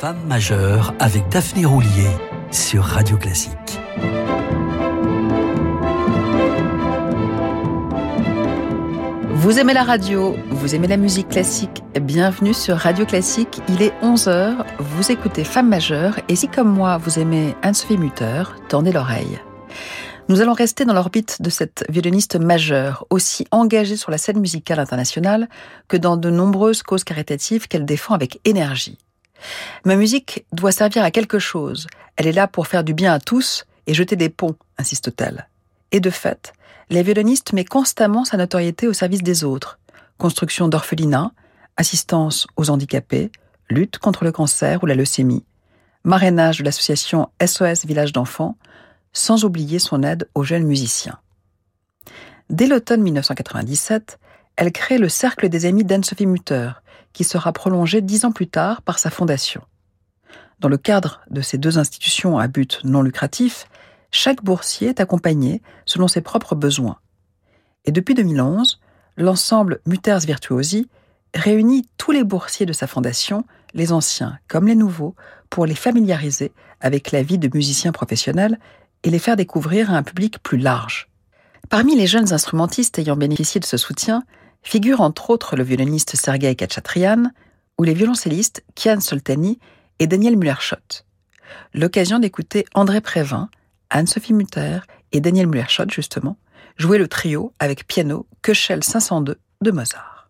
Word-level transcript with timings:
Femme 0.00 0.24
majeure 0.28 0.94
avec 1.00 1.28
Daphné 1.28 1.66
Roulier 1.66 2.06
sur 2.52 2.84
Radio 2.84 3.16
Classique. 3.16 3.80
Vous 9.32 9.58
aimez 9.58 9.72
la 9.72 9.82
radio, 9.82 10.36
vous 10.50 10.76
aimez 10.76 10.86
la 10.86 10.98
musique 10.98 11.30
classique, 11.30 11.82
bienvenue 12.00 12.54
sur 12.54 12.76
Radio 12.76 13.06
Classique, 13.06 13.60
il 13.68 13.82
est 13.82 13.92
11h, 14.00 14.64
vous 14.78 15.10
écoutez 15.10 15.42
Femme 15.42 15.68
majeure 15.68 16.20
et 16.28 16.36
si 16.36 16.46
comme 16.46 16.72
moi 16.72 16.98
vous 16.98 17.18
aimez 17.18 17.56
Anne-Sophie 17.62 17.98
Mutter, 17.98 18.44
l'oreille. 18.72 19.40
Nous 20.28 20.40
allons 20.40 20.52
rester 20.52 20.84
dans 20.84 20.94
l'orbite 20.94 21.42
de 21.42 21.50
cette 21.50 21.84
violoniste 21.88 22.36
majeure, 22.36 23.04
aussi 23.10 23.48
engagée 23.50 23.96
sur 23.96 24.12
la 24.12 24.18
scène 24.18 24.38
musicale 24.38 24.78
internationale 24.78 25.48
que 25.88 25.96
dans 25.96 26.16
de 26.16 26.30
nombreuses 26.30 26.84
causes 26.84 27.02
caritatives 27.02 27.66
qu'elle 27.66 27.84
défend 27.84 28.14
avec 28.14 28.38
énergie. 28.44 28.96
Ma 29.84 29.96
musique 29.96 30.44
doit 30.52 30.72
servir 30.72 31.04
à 31.04 31.10
quelque 31.10 31.38
chose. 31.38 31.86
Elle 32.16 32.26
est 32.26 32.32
là 32.32 32.48
pour 32.48 32.66
faire 32.66 32.84
du 32.84 32.94
bien 32.94 33.12
à 33.12 33.20
tous 33.20 33.64
et 33.86 33.94
jeter 33.94 34.16
des 34.16 34.28
ponts, 34.28 34.56
insiste-t-elle. 34.76 35.48
Et 35.92 36.00
de 36.00 36.10
fait, 36.10 36.52
la 36.90 37.02
violoniste 37.02 37.52
met 37.52 37.64
constamment 37.64 38.24
sa 38.24 38.36
notoriété 38.36 38.88
au 38.88 38.92
service 38.92 39.22
des 39.22 39.44
autres. 39.44 39.78
Construction 40.18 40.68
d'orphelinats, 40.68 41.32
assistance 41.76 42.46
aux 42.56 42.70
handicapés, 42.70 43.30
lutte 43.70 43.98
contre 43.98 44.24
le 44.24 44.32
cancer 44.32 44.82
ou 44.82 44.86
la 44.86 44.94
leucémie, 44.94 45.44
marrainage 46.04 46.58
de 46.58 46.64
l'association 46.64 47.28
SOS 47.44 47.84
Village 47.86 48.12
d'enfants, 48.12 48.56
sans 49.12 49.44
oublier 49.44 49.78
son 49.78 50.02
aide 50.02 50.28
aux 50.34 50.44
jeunes 50.44 50.64
musiciens. 50.64 51.18
Dès 52.50 52.66
l'automne 52.66 53.02
1997, 53.02 54.18
elle 54.56 54.72
crée 54.72 54.98
le 54.98 55.08
Cercle 55.08 55.48
des 55.48 55.66
Amis 55.66 55.84
d'Anne-Sophie 55.84 56.26
Mutter, 56.26 56.70
qui 57.12 57.24
sera 57.24 57.52
prolongé 57.52 58.00
dix 58.00 58.24
ans 58.24 58.32
plus 58.32 58.48
tard 58.48 58.82
par 58.82 58.98
sa 58.98 59.10
fondation. 59.10 59.62
Dans 60.60 60.68
le 60.68 60.78
cadre 60.78 61.20
de 61.30 61.40
ces 61.40 61.58
deux 61.58 61.78
institutions 61.78 62.38
à 62.38 62.48
but 62.48 62.80
non 62.84 63.02
lucratif, 63.02 63.66
chaque 64.10 64.42
boursier 64.42 64.88
est 64.88 65.00
accompagné 65.00 65.62
selon 65.84 66.08
ses 66.08 66.20
propres 66.20 66.54
besoins. 66.54 66.98
Et 67.84 67.92
depuis 67.92 68.14
2011, 68.14 68.80
l'ensemble 69.16 69.80
Mutters 69.86 70.20
Virtuosi 70.20 70.88
réunit 71.34 71.86
tous 71.96 72.12
les 72.12 72.24
boursiers 72.24 72.66
de 72.66 72.72
sa 72.72 72.86
fondation, 72.86 73.44
les 73.74 73.92
anciens 73.92 74.38
comme 74.48 74.66
les 74.66 74.74
nouveaux, 74.74 75.14
pour 75.50 75.66
les 75.66 75.74
familiariser 75.74 76.52
avec 76.80 77.12
la 77.12 77.22
vie 77.22 77.38
de 77.38 77.50
musiciens 77.52 77.92
professionnels 77.92 78.58
et 79.04 79.10
les 79.10 79.18
faire 79.18 79.36
découvrir 79.36 79.92
à 79.92 79.96
un 79.96 80.02
public 80.02 80.42
plus 80.42 80.58
large. 80.58 81.08
Parmi 81.68 81.96
les 81.96 82.06
jeunes 82.06 82.32
instrumentistes 82.32 82.98
ayant 82.98 83.16
bénéficié 83.16 83.60
de 83.60 83.66
ce 83.66 83.76
soutien 83.76 84.22
figurent 84.68 85.00
entre 85.00 85.30
autres 85.30 85.56
le 85.56 85.62
violoniste 85.62 86.14
Sergei 86.14 86.54
Kachatrian 86.54 87.30
ou 87.78 87.84
les 87.84 87.94
violoncellistes 87.94 88.62
Kian 88.74 89.00
Soltani 89.00 89.58
et 89.98 90.06
Daniel 90.06 90.36
Muller-Schott. 90.36 91.06
L'occasion 91.72 92.18
d'écouter 92.18 92.66
André 92.74 93.00
Prévin, 93.00 93.48
Anne-Sophie 93.88 94.34
Mutter 94.34 94.80
et 95.12 95.20
Daniel 95.20 95.46
Muller-Schott 95.46 95.90
justement 95.90 96.36
jouer 96.76 96.98
le 96.98 97.08
trio 97.08 97.54
avec 97.58 97.86
piano 97.86 98.26
Köchel 98.42 98.84
502 98.84 99.38
de 99.62 99.70
Mozart. 99.70 100.28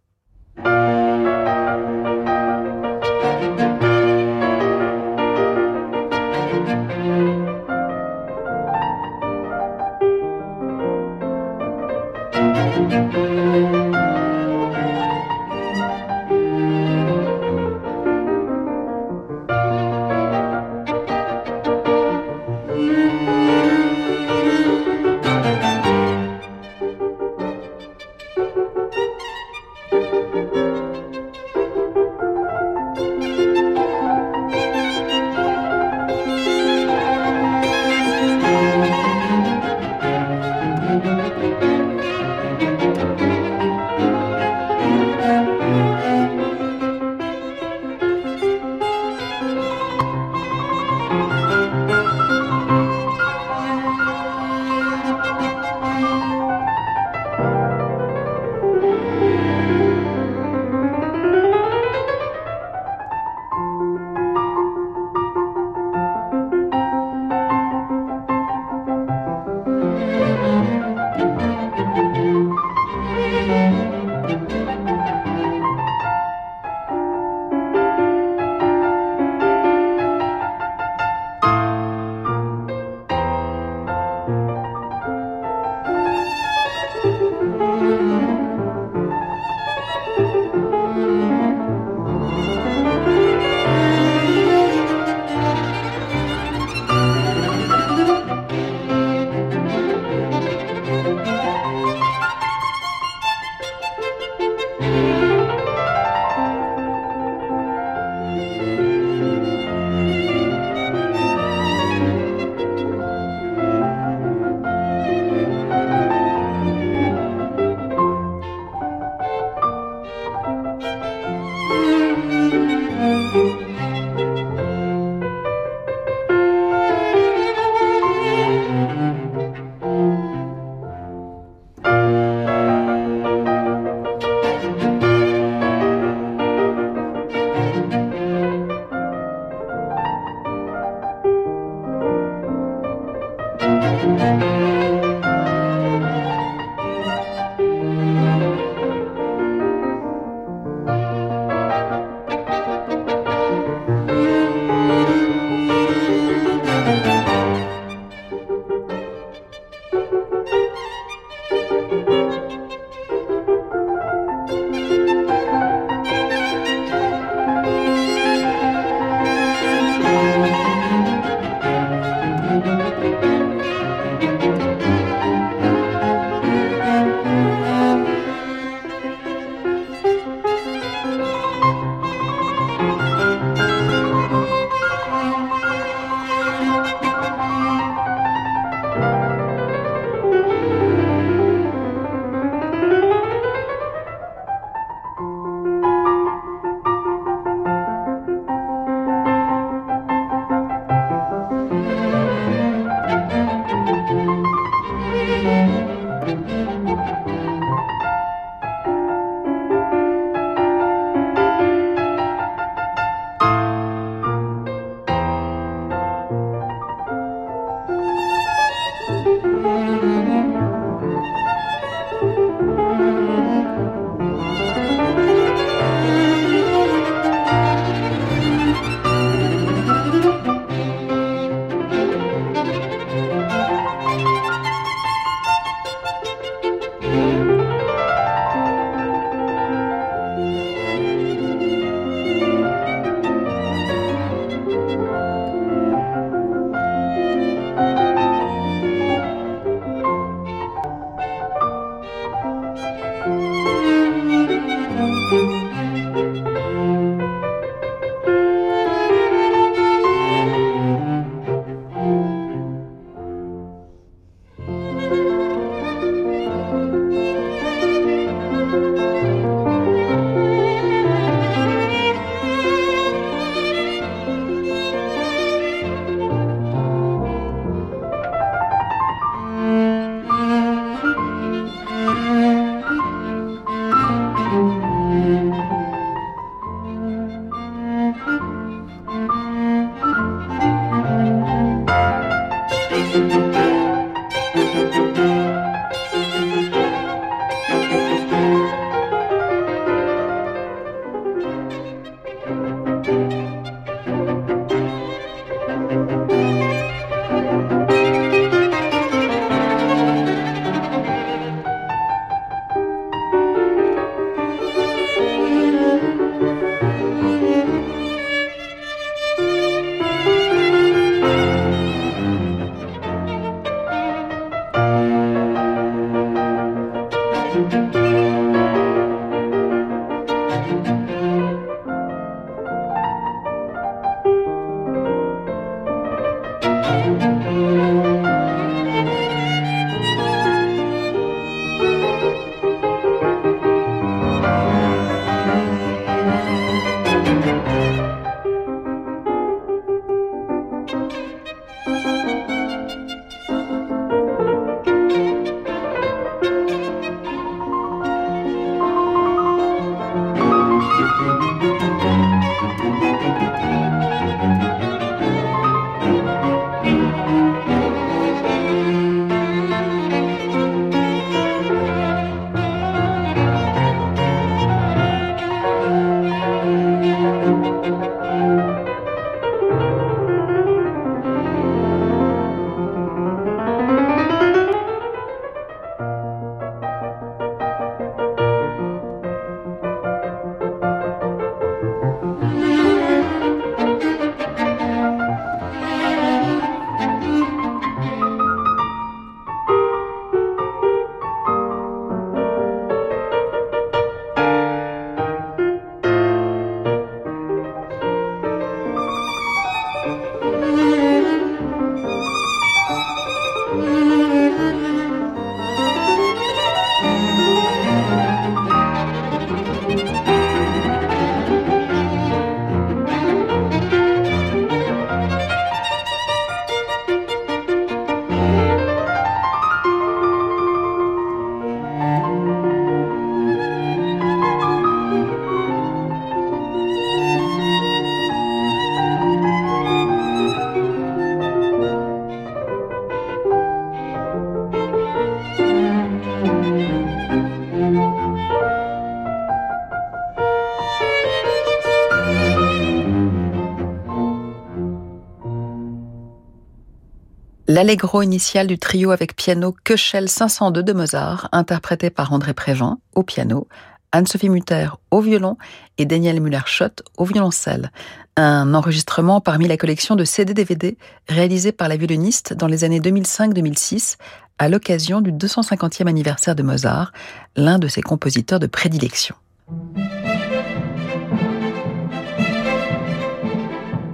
L'allegro 457.78 458.23
initial 458.23 458.66
du 458.66 458.76
trio 458.76 459.12
avec 459.12 459.37
piano 459.37 459.73
Köchel 459.85 460.28
502 460.28 460.82
de 460.82 460.92
Mozart, 460.92 461.49
interprété 461.52 462.11
par 462.11 462.32
André 462.32 462.52
Prévin 462.52 462.99
au 463.14 463.23
piano, 463.23 463.68
Anne-Sophie 464.11 464.49
Mutter 464.49 464.88
au 465.12 465.20
violon 465.20 465.56
et 465.97 466.04
Daniel 466.04 466.40
Müller-Schott 466.40 467.04
au 467.18 467.25
violoncelle. 467.25 467.92
Un 468.35 468.75
enregistrement 468.75 469.40
parmi 469.40 469.68
la 469.68 469.76
collection 469.76 470.16
de 470.16 470.25
CD-DVD 470.25 470.99
réalisée 471.28 471.70
par 471.70 471.87
la 471.87 471.97
violoniste 471.97 472.52
dans 472.52 472.66
les 472.66 472.82
années 472.82 472.99
2005-2006 472.99 474.16
à 474.58 474.68
l'occasion 474.68 475.20
du 475.20 475.30
250e 475.30 476.08
anniversaire 476.08 476.56
de 476.56 476.64
Mozart, 476.64 477.12
l'un 477.54 477.78
de 477.78 477.87
ses 477.87 478.02
compositeurs 478.02 478.58
de 478.58 478.66
prédilection. 478.66 479.37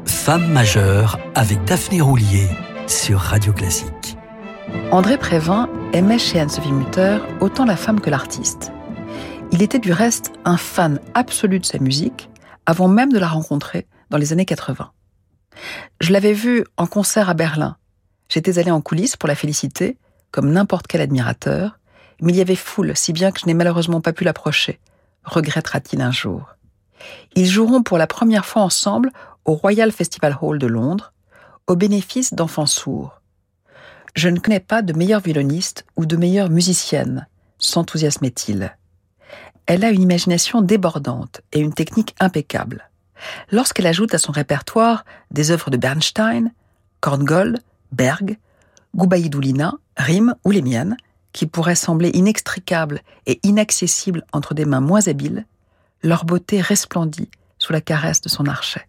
Femme 0.05 0.53
majeure 0.53 1.19
avec 1.35 1.65
Daphné 1.65 2.03
Roulier 2.03 2.51
sur 2.87 3.19
Radio 3.19 3.53
Classique. 3.53 4.17
André 4.91 5.17
Prévin 5.17 5.69
aimait 5.93 6.19
chez 6.19 6.39
Anne-Sophie 6.39 6.73
Mutter 6.73 7.19
autant 7.41 7.65
la 7.65 7.77
femme 7.77 8.01
que 8.01 8.11
l'artiste. 8.11 8.73
Il 9.53 9.63
était 9.63 9.79
du 9.79 9.93
reste 9.93 10.33
un 10.45 10.57
fan 10.57 11.01
absolu 11.15 11.61
de 11.61 11.65
sa 11.65 11.79
musique 11.79 12.29
avant 12.67 12.89
même 12.89 13.13
de 13.13 13.19
la 13.19 13.29
rencontrer 13.29 13.87
dans 14.11 14.19
les 14.19 14.33
années 14.33 14.45
80. 14.45 14.91
Je 16.01 16.13
l'avais 16.13 16.33
vue 16.33 16.65
en 16.77 16.87
concert 16.87 17.31
à 17.31 17.35
Berlin. 17.35 17.77
J'étais 18.29 18.59
allé 18.59 18.71
en 18.71 18.81
coulisses 18.81 19.17
pour 19.17 19.29
la 19.29 19.35
féliciter, 19.35 19.97
comme 20.31 20.51
n'importe 20.51 20.87
quel 20.87 21.01
admirateur, 21.01 21.79
mais 22.21 22.33
il 22.33 22.37
y 22.37 22.43
avait 22.43 22.57
foule, 22.57 22.97
si 22.97 23.13
bien 23.13 23.31
que 23.31 23.41
je 23.41 23.47
n'ai 23.47 23.55
malheureusement 23.55 24.01
pas 24.01 24.13
pu 24.13 24.25
l'approcher. 24.25 24.81
Regrettera-t-il 25.25 26.03
un 26.03 26.13
jour 26.13 26.57
Ils 27.35 27.49
joueront 27.49 27.83
pour 27.83 27.99
la 27.99 28.07
première 28.07 28.45
fois 28.45 28.63
ensemble 28.63 29.11
au 29.45 29.55
Royal 29.55 29.91
Festival 29.93 30.37
Hall 30.41 30.59
de 30.59 30.67
Londres, 30.67 31.14
au 31.67 31.77
bénéfice 31.77 32.35
d'enfants 32.35 32.67
sourds. 32.67 33.21
Je 34.15 34.29
ne 34.29 34.39
connais 34.39 34.61
pas 34.61 34.83
de 34.83 34.93
meilleure 34.93 35.21
violoniste 35.21 35.85
ou 35.97 36.07
de 36.07 36.17
meilleure 36.17 36.51
musicienne, 36.51 37.27
s'enthousiasmait-il. 37.59 38.77
Elle 39.67 39.85
a 39.85 39.91
une 39.91 40.03
imagination 40.03 40.61
débordante 40.61 41.41
et 41.53 41.61
une 41.61 41.73
technique 41.73 42.15
impeccable. 42.21 42.91
Lorsqu'elle 43.51 43.87
ajoute 43.87 44.15
à 44.15 44.19
son 44.19 44.33
répertoire 44.33 45.05
des 45.31 45.51
œuvres 45.51 45.71
de 45.71 45.77
Bernstein, 45.77 46.53
Korngold, 47.01 47.61
Berg, 47.93 48.39
Goubaïdoulina, 48.95 49.75
Rime 49.97 50.35
ou 50.45 50.51
les 50.51 50.63
miennes, 50.63 50.97
qui 51.33 51.47
pourraient 51.47 51.75
sembler 51.75 52.11
inextricables 52.15 53.01
et 53.27 53.41
inaccessibles 53.43 54.25
entre 54.33 54.55
des 54.55 54.65
mains 54.65 54.81
moins 54.81 55.07
habiles, 55.09 55.47
leur 56.03 56.25
beauté 56.25 56.61
resplendit 56.61 57.31
sous 57.59 57.73
la 57.73 57.81
caresse 57.81 58.21
de 58.21 58.29
son 58.29 58.47
archet. 58.47 58.87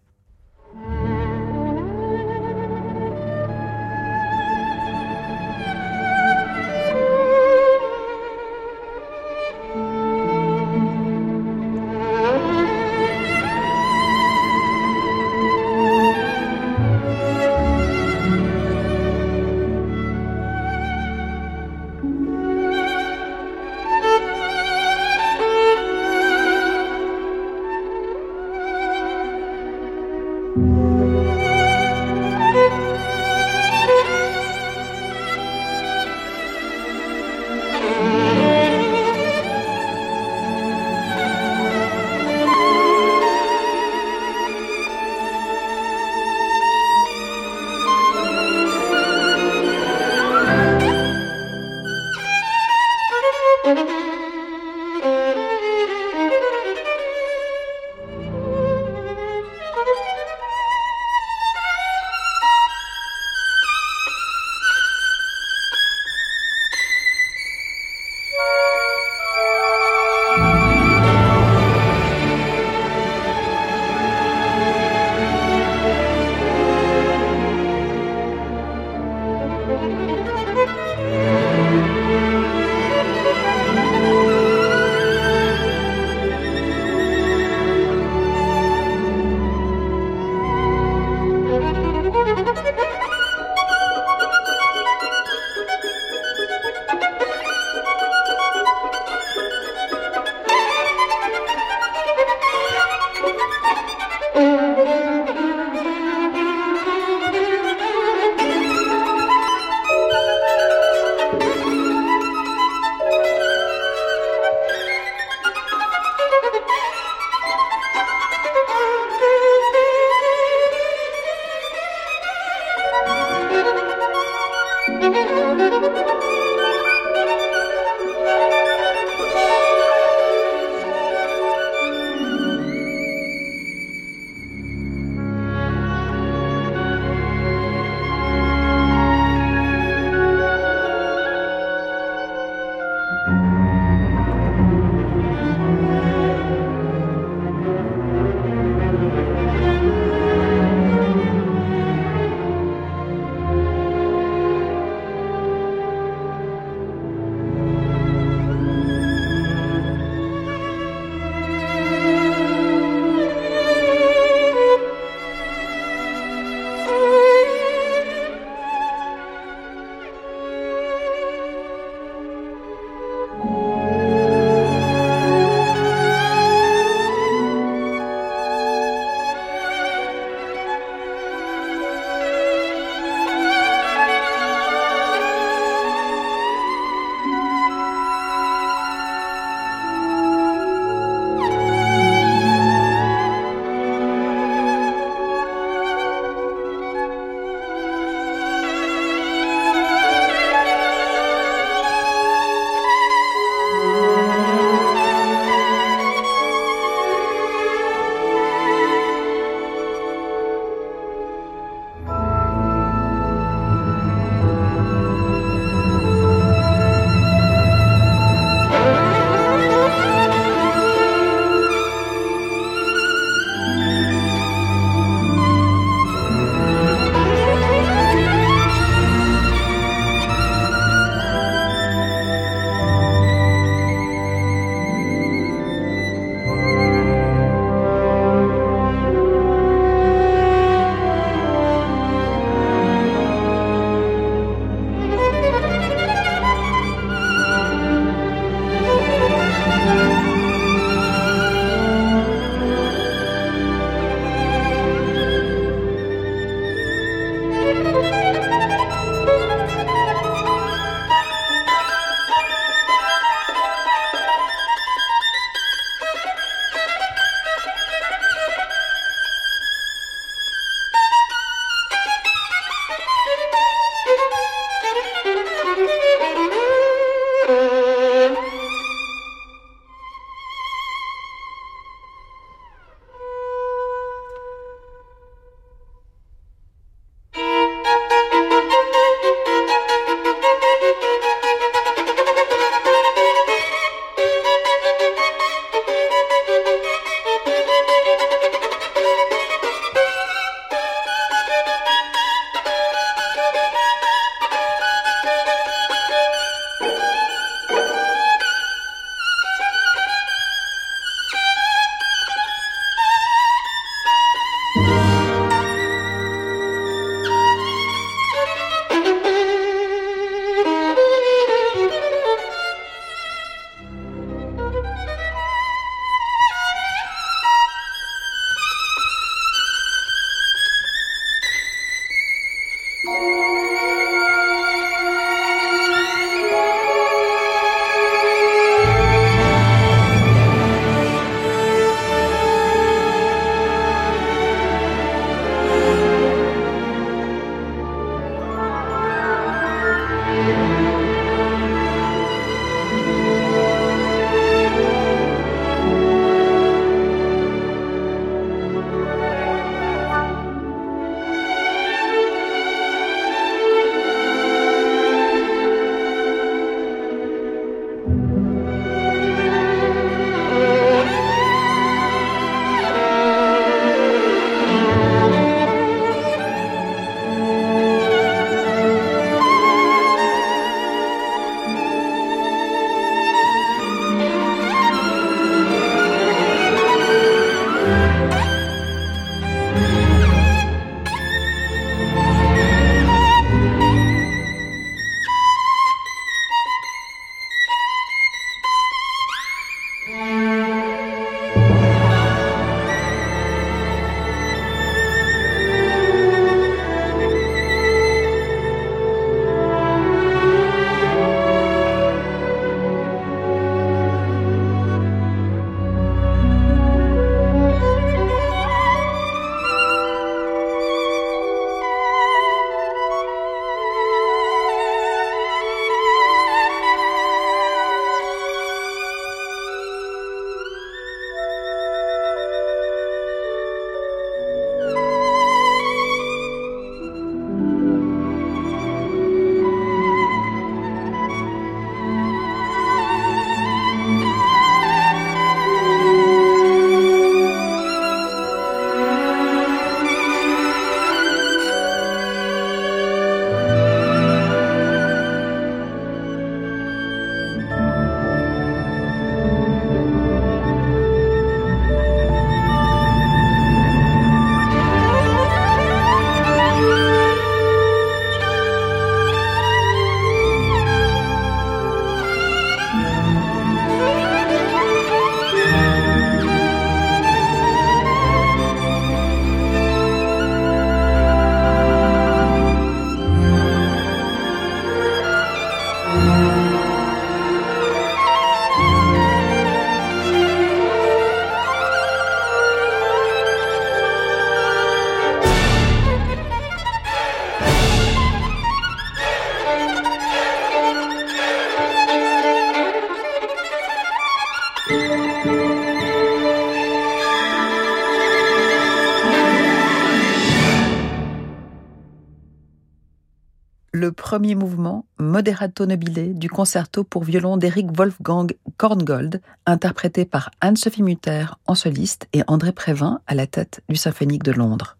Le 513.96 514.12
premier 514.12 514.54
mouvement, 514.54 515.06
Moderato 515.18 515.86
Nobile, 515.86 516.38
du 516.38 516.50
concerto 516.50 517.02
pour 517.02 517.24
violon 517.24 517.56
d'Eric 517.56 517.90
Wolfgang 517.96 518.54
Korngold, 518.76 519.40
interprété 519.64 520.26
par 520.26 520.50
Anne-Sophie 520.60 521.02
Mutter 521.02 521.46
en 521.66 521.74
soliste 521.74 522.28
et 522.34 522.42
André 522.46 522.72
Prévin 522.72 523.20
à 523.26 523.34
la 523.34 523.46
tête 523.46 523.82
du 523.88 523.96
Symphonique 523.96 524.42
de 524.42 524.52
Londres. 524.52 524.98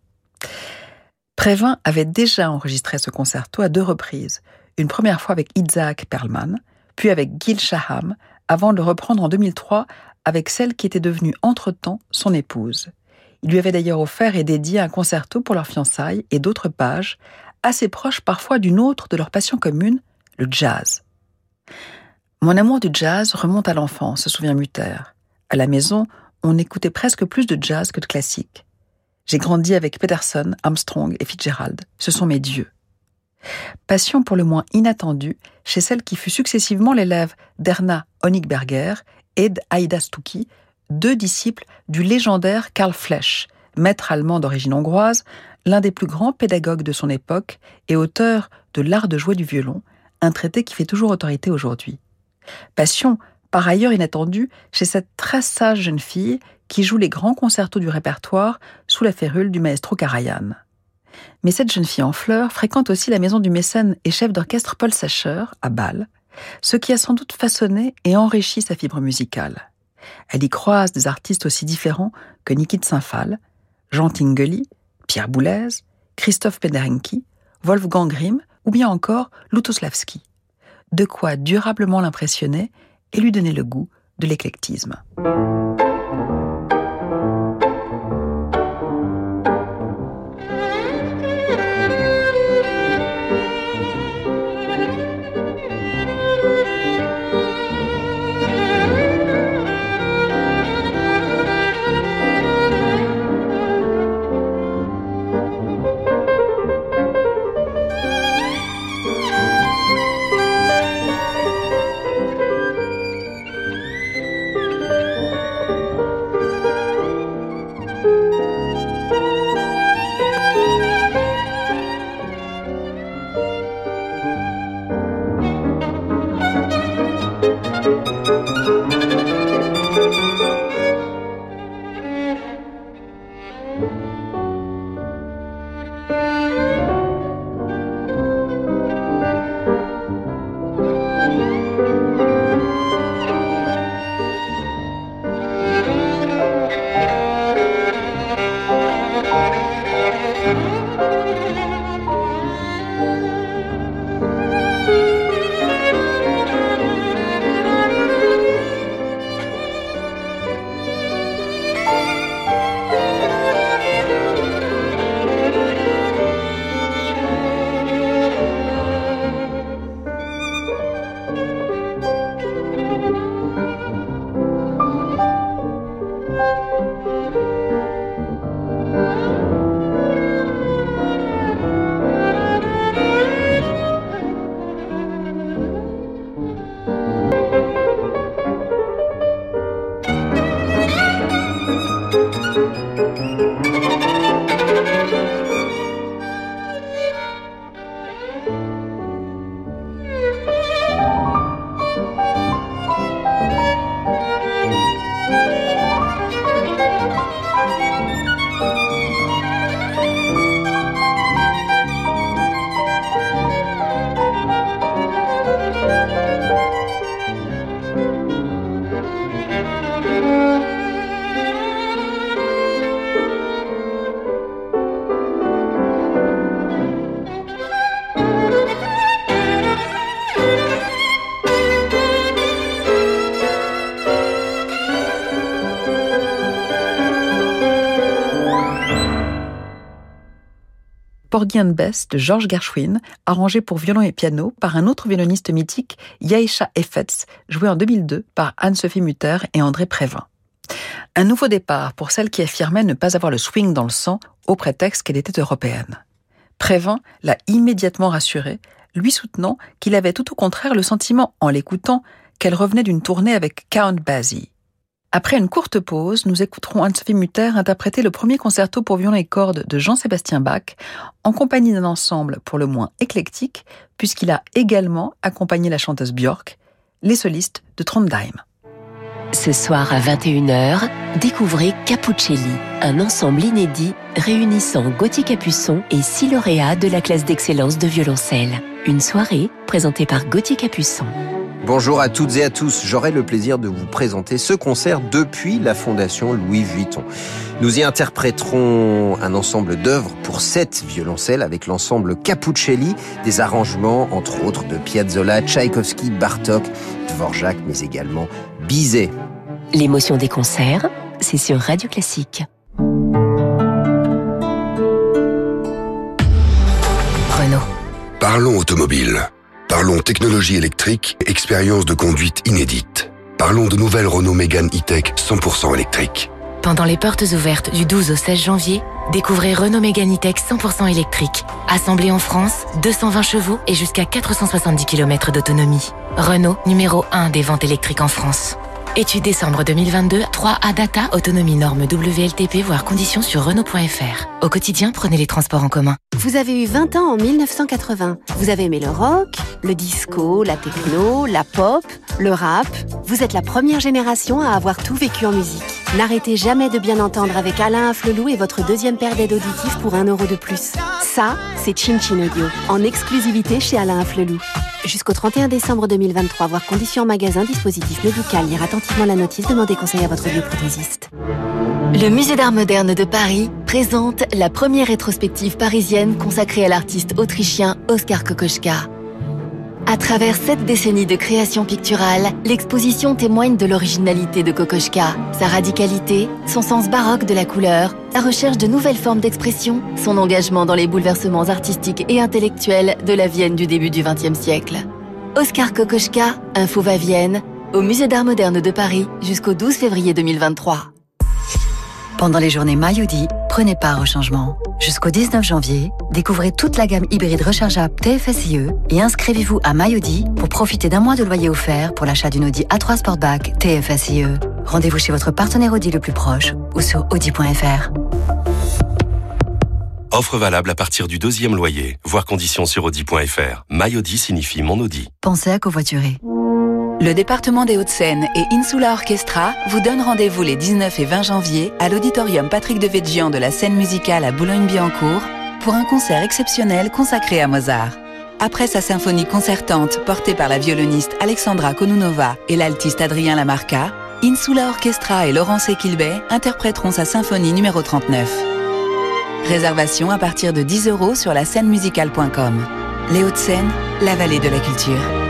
Prévin 1.36 1.76
avait 1.84 2.06
déjà 2.06 2.50
enregistré 2.50 2.96
ce 2.96 3.10
concerto 3.10 3.60
à 3.60 3.68
deux 3.68 3.82
reprises, 3.82 4.40
une 4.78 4.88
première 4.88 5.20
fois 5.20 5.34
avec 5.34 5.50
Isaac 5.56 6.06
Perlman, 6.08 6.56
puis 6.96 7.10
avec 7.10 7.32
Gil 7.38 7.60
Shaham, 7.60 8.16
avant 8.48 8.72
de 8.72 8.78
le 8.78 8.82
reprendre 8.82 9.22
en 9.22 9.28
2003 9.28 9.86
avec 10.24 10.48
celle 10.48 10.74
qui 10.74 10.86
était 10.86 11.00
devenue 11.00 11.34
entre-temps 11.42 11.98
son 12.10 12.32
épouse. 12.32 12.88
Il 13.42 13.50
lui 13.50 13.58
avait 13.58 13.72
d'ailleurs 13.72 14.00
offert 14.00 14.36
et 14.36 14.44
dédié 14.44 14.80
un 14.80 14.88
concerto 14.88 15.40
pour 15.40 15.54
leur 15.54 15.66
fiançailles 15.66 16.24
et 16.30 16.38
d'autres 16.38 16.68
pages, 16.68 17.18
assez 17.66 17.88
proches 17.88 18.20
parfois 18.20 18.58
d'une 18.58 18.80
autre 18.80 19.08
de 19.08 19.16
leur 19.16 19.30
passion 19.30 19.58
commune, 19.58 20.00
le 20.38 20.46
jazz. 20.50 21.02
Mon 22.40 22.56
amour 22.56 22.80
du 22.80 22.88
jazz 22.92 23.34
remonte 23.34 23.68
à 23.68 23.74
l'enfance, 23.74 24.22
se 24.22 24.30
souvient 24.30 24.54
Mutter. 24.54 24.96
À 25.50 25.56
la 25.56 25.66
maison, 25.66 26.06
on 26.42 26.58
écoutait 26.58 26.90
presque 26.90 27.24
plus 27.24 27.46
de 27.46 27.58
jazz 27.60 27.92
que 27.92 28.00
de 28.00 28.06
classique. 28.06 28.64
J'ai 29.26 29.38
grandi 29.38 29.74
avec 29.74 29.98
Peterson, 29.98 30.54
Armstrong 30.62 31.16
et 31.18 31.24
Fitzgerald. 31.24 31.80
Ce 31.98 32.10
sont 32.10 32.26
mes 32.26 32.38
dieux. 32.38 32.70
Passion 33.86 34.22
pour 34.22 34.36
le 34.36 34.44
moins 34.44 34.64
inattendue 34.72 35.36
chez 35.64 35.80
celle 35.80 36.02
qui 36.02 36.16
fut 36.16 36.30
successivement 36.30 36.92
l'élève 36.92 37.34
d'Erna 37.58 38.06
Honigberger 38.22 38.94
et 39.36 39.50
d'Aida 39.50 40.00
Stucki, 40.00 40.46
deux 40.90 41.16
disciples 41.16 41.64
du 41.88 42.02
légendaire 42.02 42.72
Karl 42.72 42.92
Flesch, 42.92 43.48
maître 43.76 44.12
allemand 44.12 44.40
d'origine 44.40 44.74
hongroise, 44.74 45.24
l'un 45.66 45.80
des 45.80 45.90
plus 45.90 46.06
grands 46.06 46.32
pédagogues 46.32 46.82
de 46.82 46.92
son 46.92 47.10
époque 47.10 47.58
et 47.88 47.96
auteur 47.96 48.48
de 48.72 48.82
L'art 48.82 49.08
de 49.08 49.18
jouer 49.18 49.34
du 49.34 49.44
violon, 49.44 49.82
un 50.20 50.32
traité 50.32 50.64
qui 50.64 50.74
fait 50.74 50.86
toujours 50.86 51.10
autorité 51.10 51.50
aujourd'hui. 51.50 51.98
Passion, 52.76 53.18
par 53.50 53.66
ailleurs 53.66 53.92
inattendue, 53.92 54.48
chez 54.72 54.84
cette 54.84 55.08
très 55.16 55.42
sage 55.42 55.80
jeune 55.80 55.98
fille 55.98 56.38
qui 56.68 56.84
joue 56.84 56.96
les 56.96 57.08
grands 57.08 57.34
concertos 57.34 57.80
du 57.80 57.88
répertoire 57.88 58.60
sous 58.86 59.04
la 59.04 59.12
férule 59.12 59.50
du 59.50 59.60
maestro 59.60 59.96
Karajan. 59.96 60.54
Mais 61.42 61.50
cette 61.50 61.72
jeune 61.72 61.84
fille 61.84 62.04
en 62.04 62.12
fleurs 62.12 62.52
fréquente 62.52 62.90
aussi 62.90 63.10
la 63.10 63.18
maison 63.18 63.40
du 63.40 63.50
mécène 63.50 63.96
et 64.04 64.10
chef 64.10 64.32
d'orchestre 64.32 64.76
Paul 64.76 64.92
Sacher, 64.92 65.44
à 65.62 65.68
Bâle, 65.68 66.08
ce 66.60 66.76
qui 66.76 66.92
a 66.92 66.98
sans 66.98 67.14
doute 67.14 67.32
façonné 67.32 67.94
et 68.04 68.16
enrichi 68.16 68.62
sa 68.62 68.74
fibre 68.74 69.00
musicale. 69.00 69.70
Elle 70.28 70.44
y 70.44 70.48
croise 70.48 70.92
des 70.92 71.06
artistes 71.06 71.46
aussi 71.46 71.64
différents 71.64 72.12
que 72.44 72.54
Nikit 72.54 72.80
Saint-Phal, 72.84 73.38
Jean 73.90 74.10
Tinguely, 74.10 74.68
Pierre 75.06 75.28
Boulez, 75.28 75.68
Christophe 76.16 76.60
Penderenki, 76.60 77.24
Wolfgang 77.62 78.08
Grimm 78.08 78.40
ou 78.64 78.70
bien 78.70 78.88
encore 78.88 79.30
Lutoslavski. 79.52 80.22
De 80.92 81.04
quoi 81.04 81.36
durablement 81.36 82.00
l'impressionner 82.00 82.70
et 83.12 83.20
lui 83.20 83.32
donner 83.32 83.52
le 83.52 83.64
goût 83.64 83.88
de 84.18 84.26
l'éclectisme. 84.26 84.96
Bess 241.64 242.08
de 242.08 242.18
George 242.18 242.46
Gershwin, 242.48 243.00
arrangé 243.26 243.60
pour 243.60 243.78
violon 243.78 244.00
et 244.00 244.12
piano 244.12 244.52
par 244.60 244.76
un 244.76 244.86
autre 244.86 245.08
violoniste 245.08 245.50
mythique, 245.50 245.98
Yaisha 246.20 246.70
Effetz, 246.74 247.26
joué 247.48 247.68
en 247.68 247.76
2002 247.76 248.24
par 248.34 248.54
Anne-Sophie 248.56 249.00
Mutter 249.00 249.38
et 249.54 249.62
André 249.62 249.86
Prévin. 249.86 250.26
Un 251.14 251.24
nouveau 251.24 251.48
départ 251.48 251.92
pour 251.94 252.10
celle 252.10 252.30
qui 252.30 252.42
affirmait 252.42 252.84
ne 252.84 252.94
pas 252.94 253.16
avoir 253.16 253.30
le 253.30 253.38
swing 253.38 253.72
dans 253.72 253.84
le 253.84 253.90
sang 253.90 254.20
au 254.46 254.56
prétexte 254.56 255.02
qu'elle 255.02 255.16
était 255.16 255.40
européenne. 255.40 256.04
Prévin 256.58 256.98
l'a 257.22 257.38
immédiatement 257.46 258.08
rassurée, 258.08 258.60
lui 258.94 259.10
soutenant 259.10 259.58
qu'il 259.80 259.94
avait 259.94 260.12
tout 260.12 260.32
au 260.32 260.34
contraire 260.34 260.74
le 260.74 260.82
sentiment, 260.82 261.34
en 261.40 261.48
l'écoutant, 261.48 262.02
qu'elle 262.38 262.54
revenait 262.54 262.82
d'une 262.82 263.02
tournée 263.02 263.34
avec 263.34 263.66
Count 263.70 263.96
Basie. 264.04 264.50
Après 265.16 265.38
une 265.38 265.48
courte 265.48 265.80
pause, 265.80 266.26
nous 266.26 266.42
écouterons 266.42 266.82
Anne-Sophie 266.82 267.14
Mutter 267.14 267.52
interpréter 267.54 268.02
le 268.02 268.10
premier 268.10 268.36
concerto 268.36 268.82
pour 268.82 268.98
violon 268.98 269.14
et 269.14 269.24
cordes 269.24 269.64
de 269.66 269.78
Jean-Sébastien 269.78 270.40
Bach 270.40 270.76
en 271.24 271.32
compagnie 271.32 271.72
d'un 271.72 271.84
ensemble 271.84 272.38
pour 272.44 272.58
le 272.58 272.66
moins 272.66 272.90
éclectique, 273.00 273.64
puisqu'il 273.96 274.30
a 274.30 274.42
également 274.54 275.14
accompagné 275.22 275.70
la 275.70 275.78
chanteuse 275.78 276.12
Björk, 276.12 276.58
les 277.00 277.16
solistes 277.16 277.62
de 277.78 277.82
Trondheim. 277.82 278.34
Ce 279.32 279.52
soir 279.52 279.90
à 279.90 280.00
21h, 280.00 280.90
découvrez 281.18 281.72
Capuccelli, 281.86 282.42
un 282.82 283.00
ensemble 283.00 283.42
inédit 283.42 283.94
réunissant 284.16 284.90
Gauthier 284.90 285.24
Capuçon 285.24 285.82
et 285.90 286.02
six 286.02 286.30
lauréats 286.30 286.76
de 286.76 286.88
la 286.88 287.00
classe 287.00 287.24
d'excellence 287.24 287.78
de 287.78 287.86
violoncelle. 287.86 288.60
Une 288.84 289.00
soirée 289.00 289.48
présentée 289.66 290.04
par 290.04 290.26
Gauthier 290.26 290.56
Capuçon. 290.56 291.06
Bonjour 291.66 292.00
à 292.00 292.08
toutes 292.08 292.36
et 292.36 292.44
à 292.44 292.50
tous. 292.50 292.82
J'aurai 292.84 293.10
le 293.10 293.26
plaisir 293.26 293.58
de 293.58 293.66
vous 293.66 293.86
présenter 293.86 294.38
ce 294.38 294.54
concert 294.54 295.00
depuis 295.00 295.58
la 295.58 295.74
Fondation 295.74 296.32
Louis 296.32 296.62
Vuitton. 296.62 297.02
Nous 297.60 297.80
y 297.80 297.82
interpréterons 297.82 299.18
un 299.20 299.34
ensemble 299.34 299.74
d'œuvres 299.74 300.14
pour 300.22 300.40
sept 300.40 300.84
violoncelles 300.86 301.42
avec 301.42 301.66
l'ensemble 301.66 302.14
Capuccelli, 302.14 302.94
des 303.24 303.40
arrangements 303.40 304.08
entre 304.12 304.44
autres 304.44 304.62
de 304.68 304.76
Piazzolla, 304.76 305.42
Tchaïkovski, 305.42 306.10
Bartok, 306.10 306.62
Dvorak, 307.08 307.56
mais 307.66 307.80
également 307.80 308.28
Bizet. 308.68 309.10
L'émotion 309.74 310.16
des 310.16 310.28
concerts, 310.28 310.88
c'est 311.20 311.36
sur 311.36 311.58
Radio 311.58 311.88
Classique. 311.88 312.44
Renault. 317.36 317.58
Parlons 318.20 318.56
automobile. 318.56 319.28
Parlons 319.68 319.98
technologie 319.98 320.54
électrique, 320.54 321.16
expérience 321.26 321.84
de 321.84 321.92
conduite 321.92 322.40
inédite. 322.46 323.10
Parlons 323.36 323.66
de 323.66 323.76
nouvelles 323.76 324.06
Renault 324.06 324.32
Mégane 324.32 324.68
E-Tech 324.68 325.14
100% 325.16 325.74
électrique. 325.74 326.30
Pendant 326.62 326.84
les 326.84 326.96
portes 326.96 327.24
ouvertes 327.32 327.74
du 327.74 327.84
12 327.84 328.12
au 328.12 328.16
16 328.16 328.38
janvier, 328.38 328.80
découvrez 329.12 329.54
Renault 329.54 329.80
Mégane 329.80 330.14
E-Tech 330.14 330.36
100% 330.36 330.88
électrique. 330.88 331.44
Assemblé 331.68 332.12
en 332.12 332.20
France, 332.20 332.64
220 332.82 333.22
chevaux 333.22 333.58
et 333.66 333.74
jusqu'à 333.74 334.04
470 334.04 334.86
km 334.86 335.32
d'autonomie. 335.32 335.90
Renault, 336.16 336.56
numéro 336.66 337.04
1 337.10 337.30
des 337.30 337.42
ventes 337.42 337.64
électriques 337.64 338.00
en 338.00 338.08
France. 338.08 338.56
Étude 338.98 339.24
décembre 339.24 339.62
2022, 339.62 340.20
3A 340.20 340.72
Data, 340.72 341.10
autonomie 341.12 341.56
norme 341.56 341.82
WLTP, 341.82 342.64
voire 342.64 342.82
conditions 342.82 343.20
sur 343.20 343.44
Renault.fr. 343.44 344.26
Au 344.40 344.48
quotidien, 344.48 344.90
prenez 344.90 345.18
les 345.18 345.26
transports 345.26 345.62
en 345.62 345.68
commun. 345.68 345.96
Vous 346.16 346.36
avez 346.36 346.62
eu 346.62 346.64
20 346.64 346.96
ans 346.96 347.12
en 347.12 347.16
1980. 347.18 348.16
Vous 348.38 348.48
avez 348.48 348.64
aimé 348.64 348.80
le 348.80 348.88
rock, 348.88 349.36
le 349.62 349.74
disco, 349.74 350.42
la 350.44 350.56
techno, 350.56 351.26
la 351.26 351.44
pop, 351.44 351.84
le 352.18 352.32
rap. 352.32 352.66
Vous 353.04 353.22
êtes 353.22 353.34
la 353.34 353.42
première 353.42 353.80
génération 353.80 354.40
à 354.40 354.52
avoir 354.52 354.82
tout 354.82 354.94
vécu 354.94 355.26
en 355.26 355.32
musique. 355.32 355.62
N'arrêtez 355.98 356.38
jamais 356.38 356.70
de 356.70 356.78
bien 356.78 356.98
entendre 356.98 357.36
avec 357.36 357.60
Alain 357.60 357.90
Afflelou 357.90 358.30
et 358.30 358.36
votre 358.36 358.64
deuxième 358.64 358.96
paire 358.96 359.14
d'aides 359.14 359.34
auditives 359.34 359.78
pour 359.82 359.94
1 359.94 360.04
euro 360.04 360.24
de 360.24 360.36
plus. 360.36 360.72
Ça, 361.02 361.36
c'est 361.62 361.78
Chin 361.78 362.00
Chin 362.00 362.24
Audio, 362.24 362.46
en 362.70 362.82
exclusivité 362.82 363.60
chez 363.60 363.76
Alain 363.76 363.98
Afflelou. 364.00 364.38
Jusqu'au 364.86 365.12
31 365.12 365.48
décembre 365.48 365.88
2023, 365.88 366.46
voir 366.46 366.64
conditions 366.64 367.04
magasin, 367.04 367.44
dispositif 367.44 368.04
médical, 368.04 368.46
lire 368.46 368.62
attentivement 368.62 369.04
la 369.04 369.16
notice, 369.16 369.46
demandez 369.48 369.74
conseil 369.74 370.04
à 370.04 370.08
votre 370.08 370.22
bioprothésiste. 370.28 371.10
Le 371.92 372.08
Musée 372.08 372.36
d'Art 372.36 372.52
Moderne 372.52 372.94
de 372.94 373.04
Paris 373.04 373.50
présente 373.66 374.22
la 374.32 374.48
première 374.48 374.86
rétrospective 374.86 375.56
parisienne 375.56 376.16
consacrée 376.16 376.64
à 376.64 376.68
l'artiste 376.68 377.18
autrichien 377.18 377.76
Oskar 377.88 378.22
Kokoschka. 378.22 378.88
À 379.88 379.96
travers 379.96 380.34
sept 380.34 380.64
décennies 380.64 381.06
de 381.06 381.14
création 381.14 381.64
picturale, 381.64 382.32
l'exposition 382.44 383.14
témoigne 383.14 383.56
de 383.56 383.66
l'originalité 383.66 384.42
de 384.42 384.50
Kokoschka, 384.50 385.14
sa 385.32 385.46
radicalité, 385.46 386.28
son 386.48 386.60
sens 386.60 386.90
baroque 386.90 387.24
de 387.24 387.34
la 387.34 387.44
couleur, 387.44 387.94
sa 388.12 388.20
recherche 388.20 388.58
de 388.58 388.66
nouvelles 388.66 388.96
formes 388.96 389.20
d'expression, 389.20 389.80
son 389.96 390.18
engagement 390.18 390.66
dans 390.66 390.74
les 390.74 390.88
bouleversements 390.88 391.48
artistiques 391.48 392.04
et 392.08 392.20
intellectuels 392.20 392.96
de 393.06 393.12
la 393.12 393.28
Vienne 393.28 393.54
du 393.54 393.68
début 393.68 393.90
du 393.90 394.02
XXe 394.02 394.36
siècle. 394.36 394.76
Oskar 395.36 395.72
Kokoschka, 395.72 396.34
Info 396.56 396.80
va 396.80 396.96
Vienne, 396.96 397.42
au 397.72 397.80
Musée 397.80 398.08
d'Art 398.08 398.24
Moderne 398.24 398.60
de 398.60 398.70
Paris 398.72 399.06
jusqu'au 399.22 399.54
12 399.54 399.76
février 399.76 400.14
2023. 400.14 400.95
Pendant 402.18 402.38
les 402.38 402.48
journées 402.48 402.76
Mayodi, 402.76 403.28
prenez 403.50 403.74
part 403.74 404.00
au 404.00 404.06
changement. 404.06 404.56
Jusqu'au 404.80 405.10
19 405.10 405.44
janvier, 405.44 405.90
découvrez 406.12 406.50
toute 406.50 406.78
la 406.78 406.86
gamme 406.86 407.04
hybride 407.10 407.42
rechargeable 407.42 407.94
TFSIe 407.96 408.68
et 408.88 409.02
inscrivez-vous 409.02 409.60
à 409.62 409.74
Mayodi 409.74 410.24
pour 410.36 410.48
profiter 410.48 410.88
d'un 410.88 411.00
mois 411.00 411.14
de 411.14 411.24
loyer 411.24 411.50
offert 411.50 411.92
pour 411.92 412.06
l'achat 412.06 412.30
d'une 412.30 412.46
Audi 412.46 412.62
A3 412.70 412.96
Sportback 412.98 413.58
TFSIe. 413.58 414.24
Rendez-vous 414.64 414.98
chez 414.98 415.12
votre 415.12 415.30
partenaire 415.30 415.74
Audi 415.74 415.90
le 415.90 416.00
plus 416.00 416.12
proche 416.12 416.54
ou 416.74 416.80
sur 416.80 417.06
audi.fr. 417.10 417.90
Offre 420.10 420.38
valable 420.38 420.70
à 420.70 420.74
partir 420.74 421.08
du 421.08 421.18
deuxième 421.18 421.54
loyer. 421.54 421.98
Voir 422.06 422.24
conditions 422.24 422.64
sur 422.64 422.84
audi.fr. 422.84 423.64
MyAudi 423.68 424.16
signifie 424.16 424.62
mon 424.62 424.80
Audi. 424.80 425.08
Pensez 425.20 425.50
à 425.50 425.58
covoiturer. 425.58 426.16
Le 426.98 427.12
département 427.12 427.66
des 427.66 427.76
Hauts-de-Seine 427.76 428.26
et 428.34 428.54
Insula 428.54 428.92
Orchestra 428.92 429.52
vous 429.68 429.80
donnent 429.80 430.00
rendez-vous 430.00 430.42
les 430.42 430.56
19 430.56 430.98
et 430.98 431.04
20 431.04 431.22
janvier 431.24 431.72
à 431.78 431.90
l'auditorium 431.90 432.48
Patrick 432.48 432.78
de 432.78 432.88
de 432.88 433.38
la 433.38 433.50
scène 433.50 433.74
musicale 433.74 434.24
à 434.24 434.32
Boulogne-Billancourt 434.32 435.22
pour 435.60 435.74
un 435.74 435.84
concert 435.84 436.22
exceptionnel 436.22 436.90
consacré 436.90 437.42
à 437.42 437.48
Mozart. 437.48 437.92
Après 438.40 438.66
sa 438.66 438.80
symphonie 438.80 439.26
concertante 439.26 440.02
portée 440.06 440.34
par 440.34 440.48
la 440.48 440.58
violoniste 440.58 441.14
Alexandra 441.20 441.74
Konunova 441.74 442.36
et 442.48 442.56
l'altiste 442.56 443.02
Adrien 443.02 443.36
Lamarca, 443.36 443.92
Insula 444.22 444.68
Orchestra 444.68 445.26
et 445.26 445.32
Laurence 445.32 445.68
Equilbet 445.68 446.22
interpréteront 446.30 446.92
sa 446.92 447.04
symphonie 447.04 447.52
numéro 447.52 447.82
39. 447.82 448.26
Réservation 449.48 450.10
à 450.10 450.16
partir 450.16 450.54
de 450.54 450.62
10 450.62 450.88
euros 450.88 451.14
sur 451.14 451.34
la 451.34 451.44
scène 451.44 451.68
musicale.com. 451.68 452.66
Les 453.12 453.22
Hauts-de-Seine, 453.22 453.70
la 454.00 454.14
vallée 454.14 454.40
de 454.40 454.48
la 454.48 454.60
culture. 454.60 455.25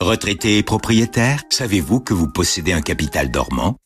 Retraité 0.00 0.58
et 0.58 0.62
propriétaire, 0.62 1.42
savez-vous 1.48 2.00
que 2.00 2.12
vous 2.12 2.28
possédez 2.28 2.74
un 2.74 2.82
capital 2.82 3.30
dormant? 3.30 3.76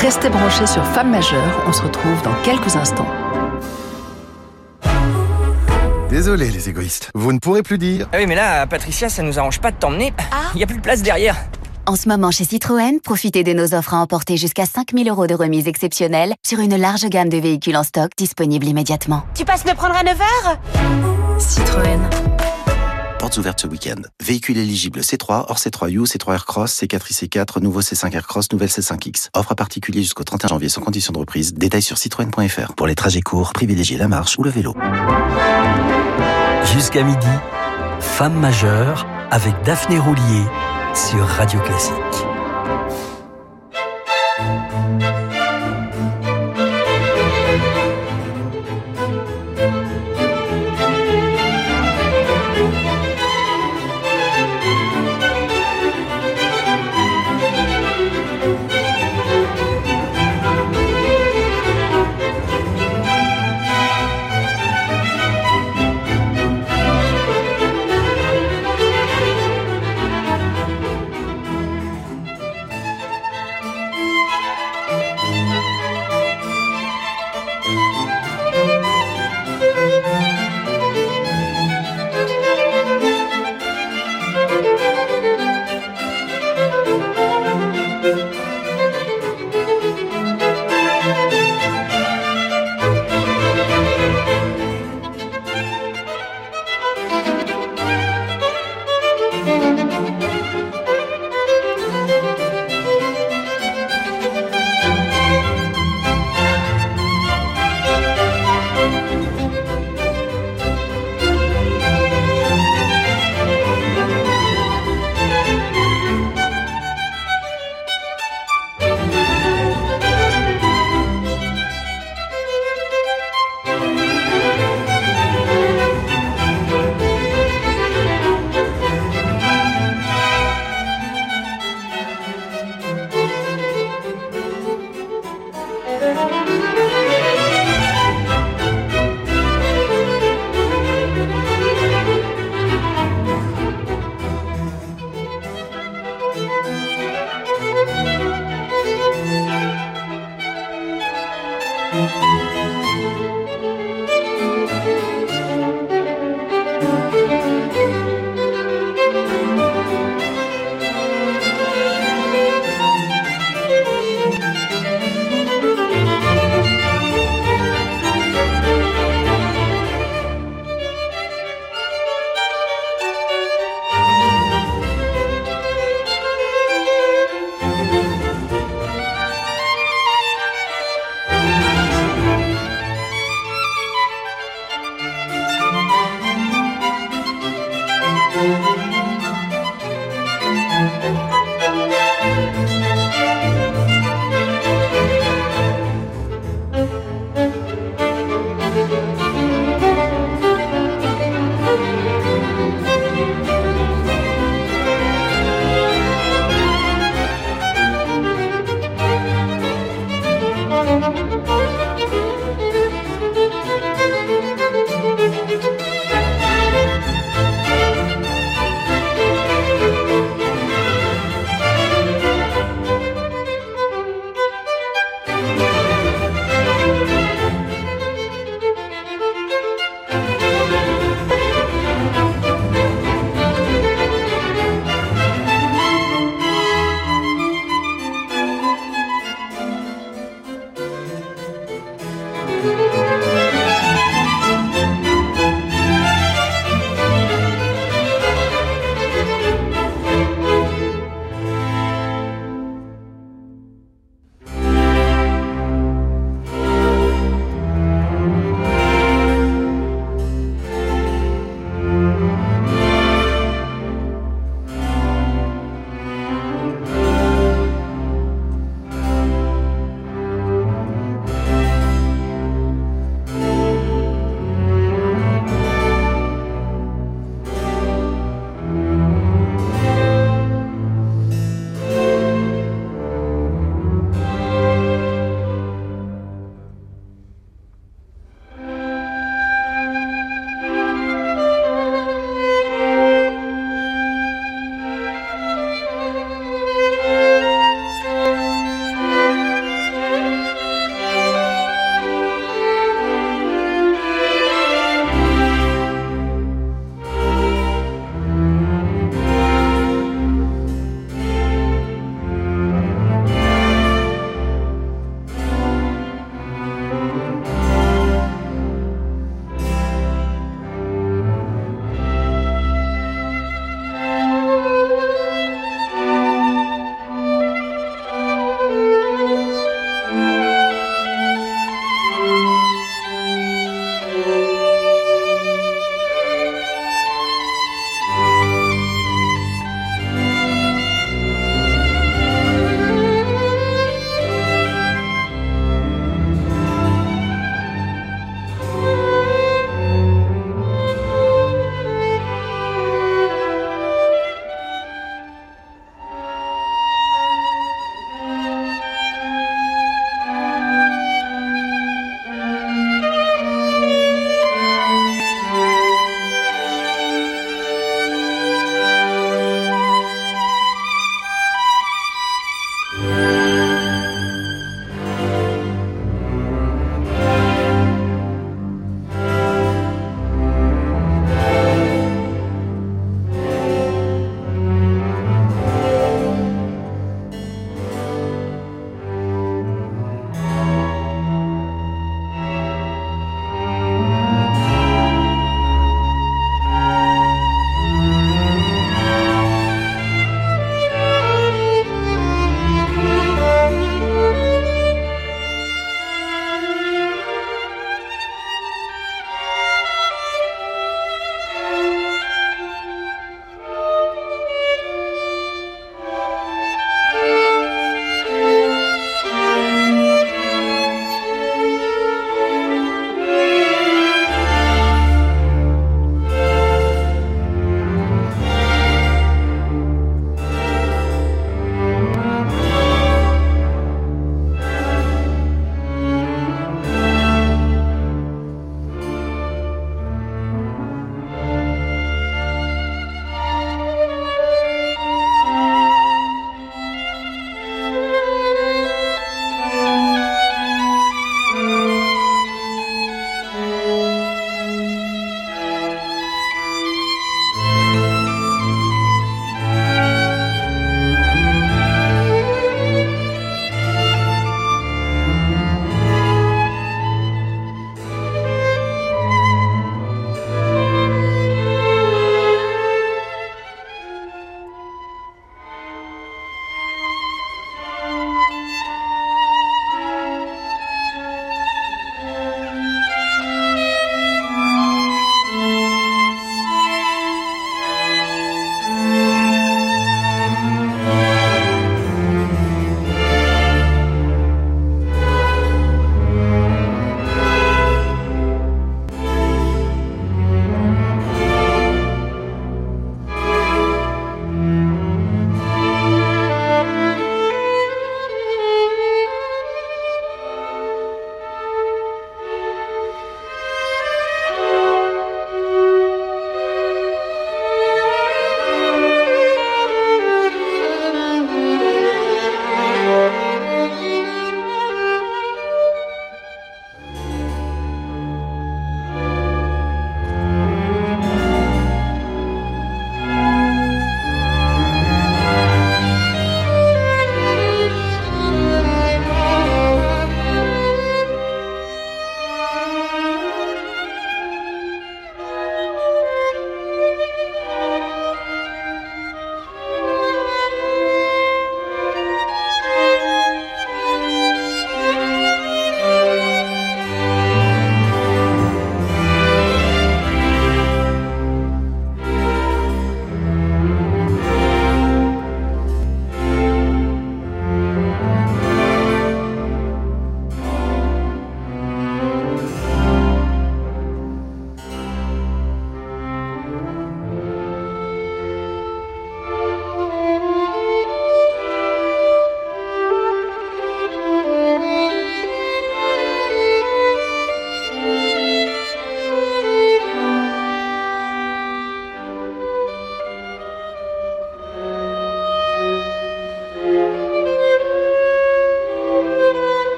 Restez 0.00 0.30
branchés 0.30 0.66
sur 0.66 0.82
Femmes 0.82 1.10
Majeures, 1.10 1.62
on 1.66 1.72
se 1.74 1.82
retrouve 1.82 2.22
dans 2.22 2.34
quelques 2.42 2.74
instants. 2.74 3.06
Désolé 6.08 6.50
les 6.50 6.70
égoïstes, 6.70 7.10
vous 7.14 7.34
ne 7.34 7.38
pourrez 7.38 7.62
plus 7.62 7.76
dire. 7.76 8.08
Ah 8.10 8.16
oui 8.16 8.24
mais 8.26 8.34
là, 8.34 8.66
Patricia, 8.66 9.10
ça 9.10 9.22
nous 9.22 9.38
arrange 9.38 9.60
pas 9.60 9.72
de 9.72 9.76
t'emmener. 9.76 10.14
Il 10.54 10.56
n'y 10.56 10.62
a 10.62 10.66
plus 10.66 10.78
de 10.78 10.82
place 10.82 11.02
derrière. 11.02 11.36
En 11.84 11.96
ce 11.96 12.08
moment 12.08 12.30
chez 12.30 12.44
Citroën, 12.44 12.98
profitez 13.02 13.44
de 13.44 13.52
nos 13.52 13.74
offres 13.74 13.92
à 13.92 13.98
emporter 13.98 14.38
jusqu'à 14.38 14.64
5000 14.64 15.06
euros 15.10 15.26
de 15.26 15.34
remise 15.34 15.68
exceptionnelle 15.68 16.34
sur 16.46 16.60
une 16.60 16.78
large 16.78 17.04
gamme 17.10 17.28
de 17.28 17.36
véhicules 17.36 17.76
en 17.76 17.84
stock 17.84 18.10
disponibles 18.16 18.66
immédiatement. 18.66 19.24
Tu 19.34 19.44
passes 19.44 19.66
me 19.66 19.74
prendre 19.74 19.96
à 19.96 20.02
9h 20.02 21.19
Citroën. 21.19 21.19
Ouvertes 23.38 23.60
ce 23.60 23.66
week-end. 23.66 24.02
Véhicule 24.22 24.58
éligible 24.58 25.00
C3, 25.00 25.44
hors 25.48 25.58
C3U, 25.58 26.06
C3 26.06 26.32
Aircross, 26.32 26.82
C4 26.82 27.12
IC4, 27.12 27.60
nouveau 27.60 27.80
C5 27.80 28.12
Aircross, 28.14 28.50
nouvelle 28.52 28.68
C5X. 28.68 29.28
Offre 29.34 29.52
à 29.52 29.54
particulier 29.54 30.02
jusqu'au 30.02 30.24
31 30.24 30.48
janvier 30.48 30.68
sans 30.68 30.80
condition 30.80 31.12
de 31.12 31.18
reprise. 31.18 31.54
Détails 31.54 31.82
sur 31.82 31.98
citroën.fr. 31.98 32.74
Pour 32.74 32.86
les 32.86 32.94
trajets 32.94 33.20
courts, 33.20 33.52
privilégiez 33.52 33.98
la 33.98 34.08
marche 34.08 34.38
ou 34.38 34.42
le 34.42 34.50
vélo. 34.50 34.74
Jusqu'à 36.72 37.02
midi, 37.02 37.26
Femme 38.00 38.38
majeure 38.38 39.06
avec 39.30 39.54
Daphné 39.64 39.98
Roulier 39.98 40.44
sur 40.94 41.24
Radio 41.26 41.60
Classique. 41.60 42.29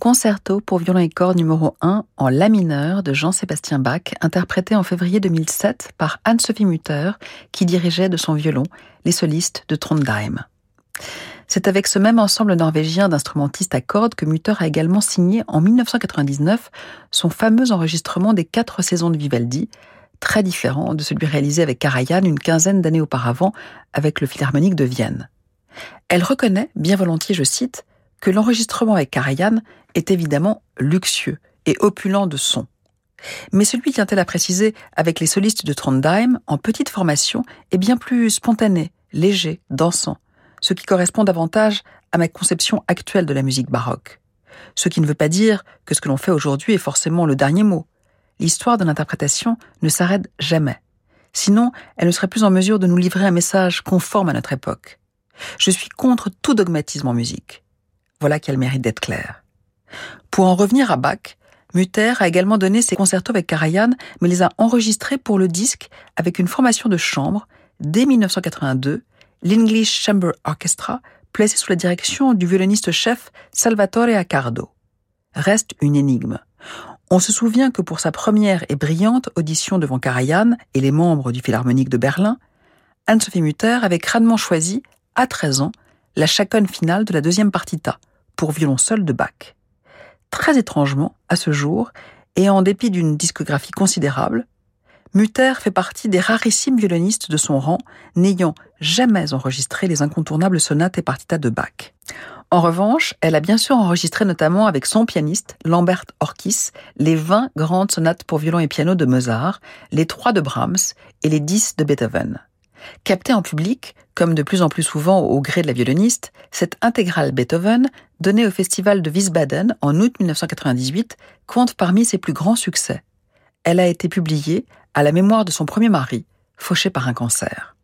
Concerto 0.00 0.60
pour 0.60 0.78
violon 0.78 0.98
et 0.98 1.10
corps 1.10 1.36
numéro 1.36 1.76
1 1.82 2.04
en 2.16 2.28
La 2.30 2.48
mineur 2.48 3.02
de 3.02 3.12
Jean-Sébastien 3.12 3.78
Bach, 3.78 4.14
interprété 4.22 4.74
en 4.74 4.82
février 4.82 5.20
2007 5.20 5.92
par 5.98 6.20
Anne-Sophie 6.24 6.64
Mutter, 6.64 7.12
qui 7.52 7.66
dirigeait 7.66 8.08
de 8.08 8.16
son 8.16 8.32
violon 8.32 8.62
les 9.04 9.12
solistes 9.12 9.66
de 9.68 9.76
Trondheim. 9.76 10.36
C'est 11.46 11.68
avec 11.68 11.86
ce 11.86 11.98
même 11.98 12.18
ensemble 12.18 12.54
norvégien 12.54 13.10
d'instrumentistes 13.10 13.74
à 13.74 13.82
cordes 13.82 14.14
que 14.14 14.24
Mutter 14.24 14.54
a 14.58 14.66
également 14.66 15.02
signé 15.02 15.44
en 15.48 15.60
1999 15.60 16.70
son 17.10 17.28
fameux 17.28 17.70
enregistrement 17.70 18.32
des 18.32 18.46
quatre 18.46 18.80
saisons 18.80 19.10
de 19.10 19.18
Vivaldi, 19.18 19.68
très 20.18 20.42
différent 20.42 20.94
de 20.94 21.02
celui 21.02 21.26
réalisé 21.26 21.62
avec 21.62 21.78
Karajan 21.78 22.22
une 22.22 22.38
quinzaine 22.38 22.80
d'années 22.80 23.02
auparavant 23.02 23.52
avec 23.92 24.22
le 24.22 24.26
Philharmonique 24.26 24.76
de 24.76 24.84
Vienne. 24.84 25.28
Elle 26.08 26.24
reconnaît, 26.24 26.70
bien 26.74 26.96
volontiers 26.96 27.34
je 27.34 27.44
cite, 27.44 27.84
que 28.20 28.30
l'enregistrement 28.30 28.94
avec 28.94 29.10
Karajan 29.10 29.56
est 29.94 30.10
évidemment 30.10 30.62
luxueux 30.78 31.38
et 31.66 31.76
opulent 31.80 32.26
de 32.26 32.36
son. 32.36 32.66
Mais 33.52 33.64
celui, 33.64 33.92
tient-elle 33.92 34.18
à 34.18 34.24
préciser, 34.24 34.74
avec 34.96 35.20
les 35.20 35.26
solistes 35.26 35.66
de 35.66 35.72
Trondheim, 35.72 36.40
en 36.46 36.58
petite 36.58 36.88
formation, 36.88 37.44
est 37.70 37.78
bien 37.78 37.96
plus 37.96 38.30
spontané, 38.30 38.92
léger, 39.12 39.60
dansant, 39.70 40.16
ce 40.60 40.74
qui 40.74 40.86
correspond 40.86 41.24
davantage 41.24 41.82
à 42.12 42.18
ma 42.18 42.28
conception 42.28 42.82
actuelle 42.88 43.26
de 43.26 43.34
la 43.34 43.42
musique 43.42 43.70
baroque. 43.70 44.20
Ce 44.74 44.88
qui 44.88 45.00
ne 45.00 45.06
veut 45.06 45.14
pas 45.14 45.28
dire 45.28 45.64
que 45.84 45.94
ce 45.94 46.00
que 46.00 46.08
l'on 46.08 46.16
fait 46.16 46.30
aujourd'hui 46.30 46.74
est 46.74 46.78
forcément 46.78 47.26
le 47.26 47.36
dernier 47.36 47.62
mot. 47.62 47.86
L'histoire 48.38 48.78
de 48.78 48.84
l'interprétation 48.84 49.56
ne 49.82 49.88
s'arrête 49.88 50.30
jamais. 50.38 50.80
Sinon, 51.32 51.72
elle 51.96 52.06
ne 52.06 52.12
serait 52.12 52.28
plus 52.28 52.44
en 52.44 52.50
mesure 52.50 52.78
de 52.78 52.86
nous 52.86 52.96
livrer 52.96 53.24
un 53.24 53.30
message 53.30 53.82
conforme 53.82 54.28
à 54.28 54.32
notre 54.32 54.52
époque. 54.52 54.98
Je 55.58 55.70
suis 55.70 55.88
contre 55.88 56.30
tout 56.42 56.54
dogmatisme 56.54 57.08
en 57.08 57.14
musique. 57.14 57.62
Voilà 58.20 58.40
qui 58.40 58.50
a 58.50 58.54
le 58.54 58.58
mérite 58.58 58.82
d'être 58.82 59.00
clair. 59.00 59.39
Pour 60.30 60.46
en 60.46 60.54
revenir 60.54 60.90
à 60.90 60.96
Bach, 60.96 61.36
Mutter 61.74 62.14
a 62.18 62.26
également 62.26 62.58
donné 62.58 62.82
ses 62.82 62.96
concertos 62.96 63.32
avec 63.32 63.46
Karajan, 63.46 63.90
mais 64.20 64.28
les 64.28 64.42
a 64.42 64.50
enregistrés 64.58 65.18
pour 65.18 65.38
le 65.38 65.48
disque 65.48 65.88
avec 66.16 66.38
une 66.38 66.48
formation 66.48 66.88
de 66.88 66.96
chambre 66.96 67.46
dès 67.78 68.06
1982, 68.06 69.02
l'English 69.42 70.02
Chamber 70.02 70.32
Orchestra, 70.44 71.00
placé 71.32 71.56
sous 71.56 71.70
la 71.70 71.76
direction 71.76 72.34
du 72.34 72.46
violoniste-chef 72.46 73.30
Salvatore 73.52 74.16
Accardo. 74.16 74.70
Reste 75.34 75.74
une 75.80 75.94
énigme. 75.96 76.38
On 77.10 77.20
se 77.20 77.32
souvient 77.32 77.70
que 77.70 77.82
pour 77.82 78.00
sa 78.00 78.12
première 78.12 78.64
et 78.68 78.76
brillante 78.76 79.30
audition 79.36 79.78
devant 79.78 79.98
Karajan 79.98 80.56
et 80.74 80.80
les 80.80 80.92
membres 80.92 81.32
du 81.32 81.40
Philharmonique 81.40 81.88
de 81.88 81.96
Berlin, 81.96 82.38
Anne-Sophie 83.06 83.42
Mutter 83.42 83.78
avait 83.82 83.98
crânement 83.98 84.36
choisi, 84.36 84.82
à 85.14 85.26
13 85.26 85.60
ans, 85.60 85.72
la 86.16 86.26
chaconne 86.26 86.66
finale 86.66 87.04
de 87.04 87.12
la 87.12 87.20
deuxième 87.20 87.50
partita, 87.50 87.98
pour 88.36 88.52
violon 88.52 88.76
seul 88.76 89.04
de 89.04 89.12
Bach 89.12 89.54
très 90.30 90.58
étrangement, 90.58 91.14
à 91.28 91.36
ce 91.36 91.52
jour, 91.52 91.92
et 92.36 92.48
en 92.48 92.62
dépit 92.62 92.90
d'une 92.90 93.16
discographie 93.16 93.72
considérable, 93.72 94.46
Mutter 95.12 95.54
fait 95.58 95.72
partie 95.72 96.08
des 96.08 96.20
rarissimes 96.20 96.76
violonistes 96.76 97.30
de 97.30 97.36
son 97.36 97.58
rang, 97.58 97.78
n'ayant 98.14 98.54
jamais 98.80 99.32
enregistré 99.32 99.88
les 99.88 100.02
incontournables 100.02 100.60
sonates 100.60 100.98
et 100.98 101.02
partitas 101.02 101.38
de 101.38 101.50
Bach. 101.50 101.92
En 102.52 102.60
revanche, 102.60 103.14
elle 103.20 103.34
a 103.34 103.40
bien 103.40 103.58
sûr 103.58 103.76
enregistré 103.76 104.24
notamment 104.24 104.66
avec 104.66 104.86
son 104.86 105.06
pianiste, 105.06 105.56
Lambert 105.64 106.04
Orkis, 106.20 106.70
les 106.96 107.16
20 107.16 107.50
grandes 107.56 107.90
sonates 107.90 108.24
pour 108.24 108.38
violon 108.38 108.60
et 108.60 108.68
piano 108.68 108.94
de 108.94 109.04
Mozart, 109.04 109.60
les 109.90 110.06
3 110.06 110.32
de 110.32 110.40
Brahms 110.40 110.94
et 111.24 111.28
les 111.28 111.40
10 111.40 111.76
de 111.76 111.84
Beethoven. 111.84 112.40
Captée 113.04 113.32
en 113.32 113.42
public, 113.42 113.94
comme 114.14 114.34
de 114.34 114.42
plus 114.42 114.62
en 114.62 114.68
plus 114.68 114.82
souvent 114.82 115.20
au 115.20 115.40
gré 115.40 115.62
de 115.62 115.66
la 115.66 115.72
violoniste, 115.72 116.32
cette 116.50 116.76
intégrale 116.82 117.32
Beethoven, 117.32 117.88
donnée 118.20 118.46
au 118.46 118.50
festival 118.50 119.02
de 119.02 119.10
Wiesbaden 119.10 119.76
en 119.80 119.98
août 120.00 120.14
1998, 120.20 121.16
compte 121.46 121.74
parmi 121.74 122.04
ses 122.04 122.18
plus 122.18 122.32
grands 122.32 122.56
succès. 122.56 123.02
Elle 123.64 123.80
a 123.80 123.86
été 123.86 124.08
publiée 124.08 124.66
à 124.94 125.02
la 125.02 125.12
mémoire 125.12 125.44
de 125.44 125.50
son 125.50 125.66
premier 125.66 125.88
mari, 125.88 126.24
fauché 126.56 126.90
par 126.90 127.08
un 127.08 127.14
cancer. 127.14 127.76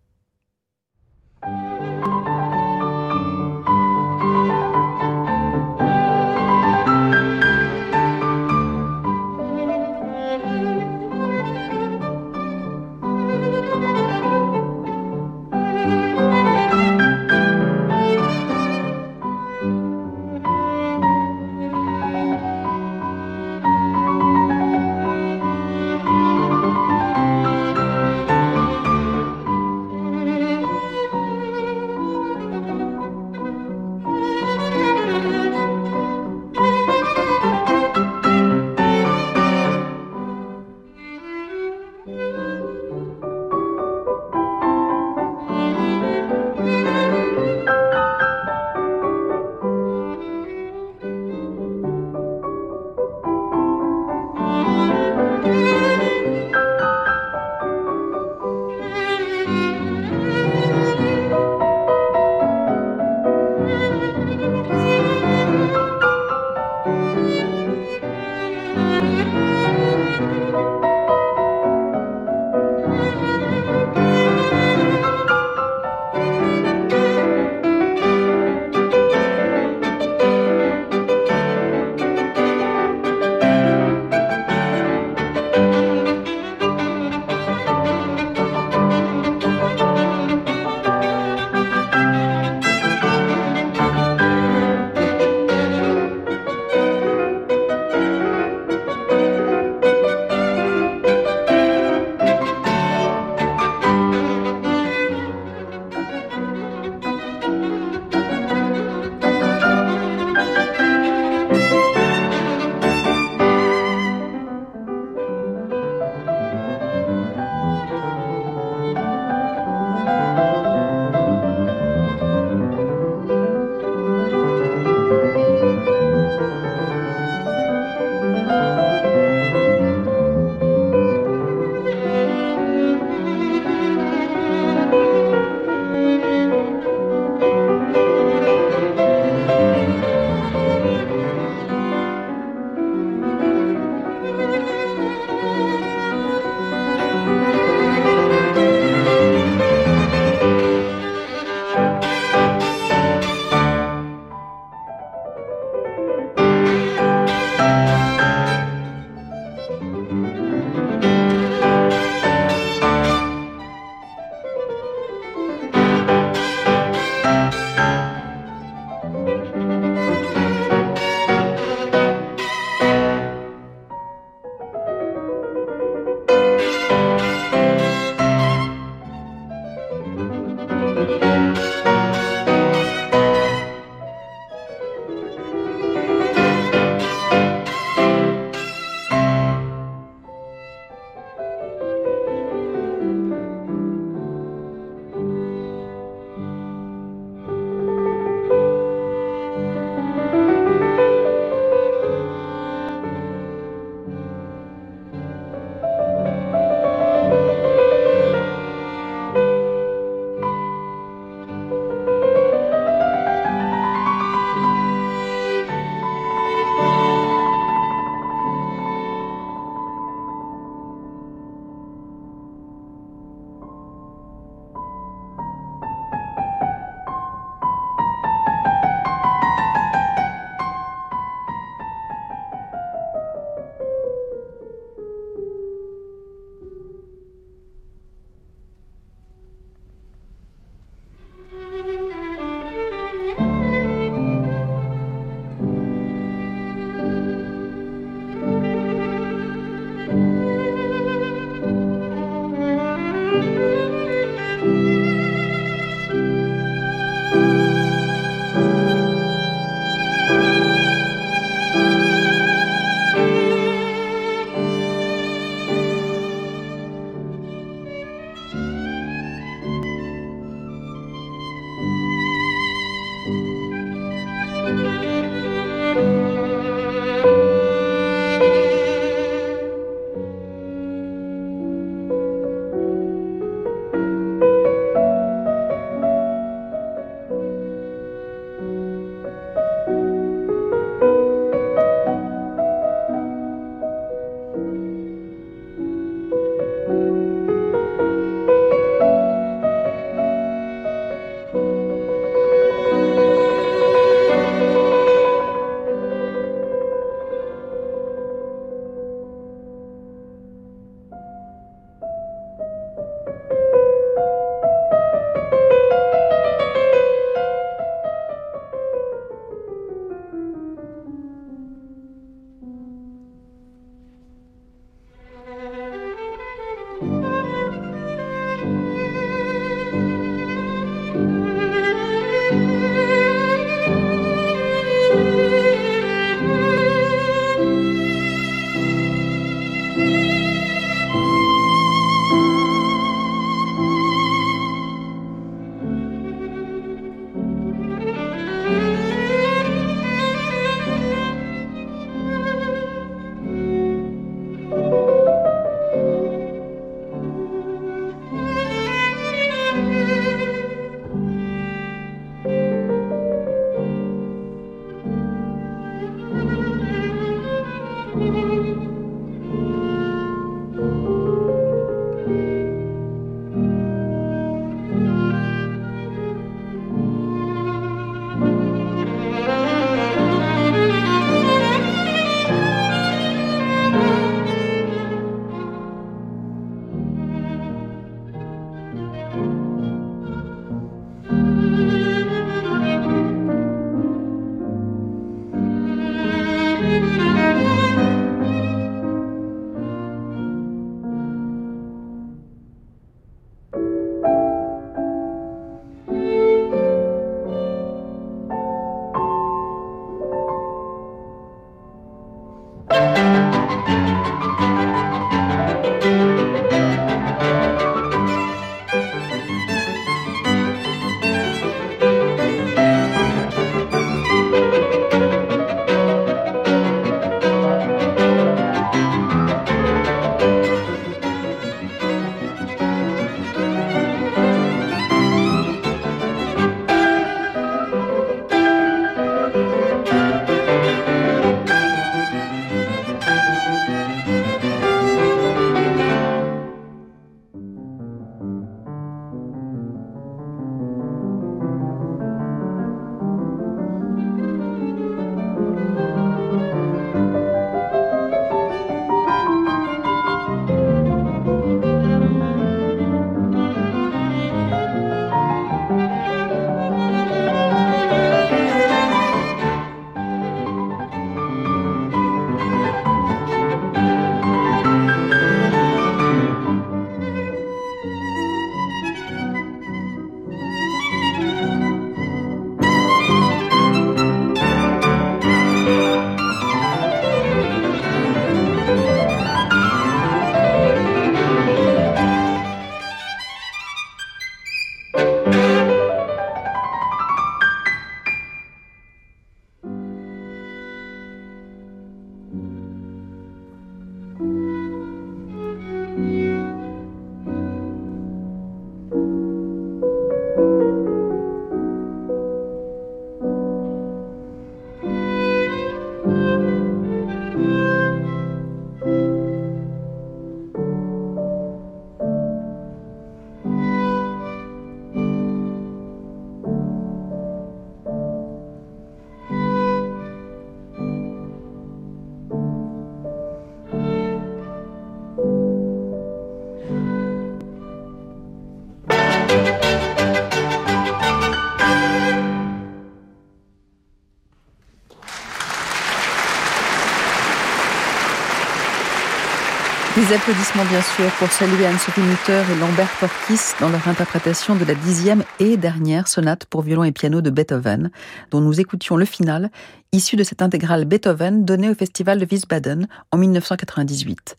Des 550.28 550.34
applaudissements 550.34 550.84
bien 550.86 551.02
sûr 551.02 551.30
pour 551.38 551.52
saluer 551.52 551.86
Anne-Sophie 551.86 552.20
Mutter 552.20 552.62
et 552.72 552.80
Lambert 552.80 553.10
Torquis 553.20 553.60
dans 553.80 553.88
leur 553.90 554.08
interprétation 554.08 554.74
de 554.74 554.84
la 554.84 554.94
dixième 554.94 555.44
et 555.60 555.76
dernière 555.76 556.26
sonate 556.26 556.64
pour 556.64 556.82
violon 556.82 557.04
et 557.04 557.12
piano 557.12 557.42
de 557.42 557.50
Beethoven, 557.50 558.10
dont 558.50 558.60
nous 558.60 558.80
écoutions 558.80 559.16
le 559.16 559.24
final, 559.24 559.70
issu 560.12 560.34
de 560.34 560.42
cette 560.42 560.62
intégrale 560.62 561.04
Beethoven 561.04 561.64
donnée 561.64 561.90
au 561.90 561.94
Festival 561.94 562.40
de 562.40 562.46
Wiesbaden 562.50 563.06
en 563.30 563.36
1998. 563.36 564.56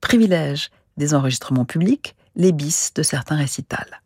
Privilège 0.00 0.70
des 0.96 1.14
enregistrements 1.14 1.64
publics, 1.64 2.16
les 2.34 2.50
bis 2.50 2.92
de 2.94 3.04
certains 3.04 3.36
récitals. 3.36 4.00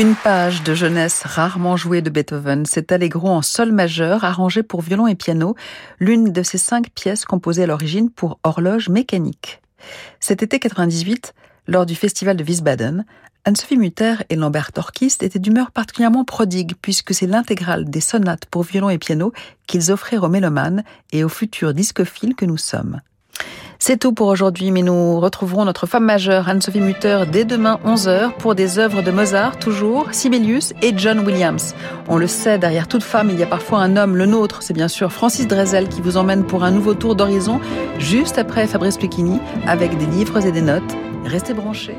Une 0.00 0.14
page 0.14 0.62
de 0.62 0.72
jeunesse 0.72 1.24
rarement 1.26 1.76
jouée 1.76 2.00
de 2.00 2.08
Beethoven, 2.08 2.64
cet 2.64 2.90
allegro 2.90 3.28
en 3.28 3.42
sol 3.42 3.70
majeur 3.70 4.24
arrangé 4.24 4.62
pour 4.62 4.80
violon 4.80 5.06
et 5.06 5.14
piano, 5.14 5.56
l'une 5.98 6.32
de 6.32 6.42
ces 6.42 6.56
cinq 6.56 6.88
pièces 6.88 7.26
composées 7.26 7.64
à 7.64 7.66
l'origine 7.66 8.08
pour 8.08 8.38
horloge 8.42 8.88
mécanique. 8.88 9.60
Cet 10.18 10.42
été 10.42 10.58
98, 10.58 11.34
lors 11.66 11.84
du 11.84 11.94
festival 11.94 12.38
de 12.38 12.42
Wiesbaden, 12.42 13.04
Anne-Sophie 13.44 13.76
Mutter 13.76 14.14
et 14.30 14.36
Lambert 14.36 14.72
Torquist 14.72 15.22
étaient 15.22 15.38
d'humeur 15.38 15.70
particulièrement 15.70 16.24
prodigue 16.24 16.72
puisque 16.80 17.12
c'est 17.12 17.26
l'intégrale 17.26 17.84
des 17.84 18.00
sonates 18.00 18.46
pour 18.46 18.62
violon 18.62 18.88
et 18.88 18.96
piano 18.96 19.34
qu'ils 19.66 19.92
offraient 19.92 20.16
aux 20.16 20.30
mélomanes 20.30 20.82
et 21.12 21.24
aux 21.24 21.28
futurs 21.28 21.74
discophiles 21.74 22.34
que 22.34 22.46
nous 22.46 22.56
sommes. 22.56 23.02
C'est 23.82 23.96
tout 23.96 24.12
pour 24.12 24.28
aujourd'hui, 24.28 24.72
mais 24.72 24.82
nous 24.82 25.18
retrouverons 25.18 25.64
notre 25.64 25.86
femme 25.86 26.04
majeure, 26.04 26.50
Anne-Sophie 26.50 26.82
Mutter, 26.82 27.20
dès 27.32 27.46
demain 27.46 27.80
11h 27.86 28.36
pour 28.36 28.54
des 28.54 28.78
œuvres 28.78 29.00
de 29.00 29.10
Mozart, 29.10 29.58
toujours, 29.58 30.08
Sibelius 30.12 30.74
et 30.82 30.92
John 30.94 31.20
Williams. 31.20 31.74
On 32.06 32.18
le 32.18 32.26
sait, 32.26 32.58
derrière 32.58 32.88
toute 32.88 33.02
femme, 33.02 33.30
il 33.30 33.38
y 33.38 33.42
a 33.42 33.46
parfois 33.46 33.78
un 33.78 33.96
homme, 33.96 34.16
le 34.16 34.26
nôtre, 34.26 34.62
c'est 34.62 34.74
bien 34.74 34.88
sûr 34.88 35.10
Francis 35.10 35.48
Drezel 35.48 35.88
qui 35.88 36.02
vous 36.02 36.18
emmène 36.18 36.44
pour 36.44 36.62
un 36.62 36.70
nouveau 36.70 36.92
tour 36.92 37.16
d'horizon, 37.16 37.58
juste 37.98 38.36
après 38.36 38.66
Fabrice 38.66 39.00
Lucchini, 39.00 39.40
avec 39.66 39.96
des 39.96 40.06
livres 40.06 40.44
et 40.44 40.52
des 40.52 40.60
notes. 40.60 40.94
Restez 41.24 41.54
branchés. 41.54 41.96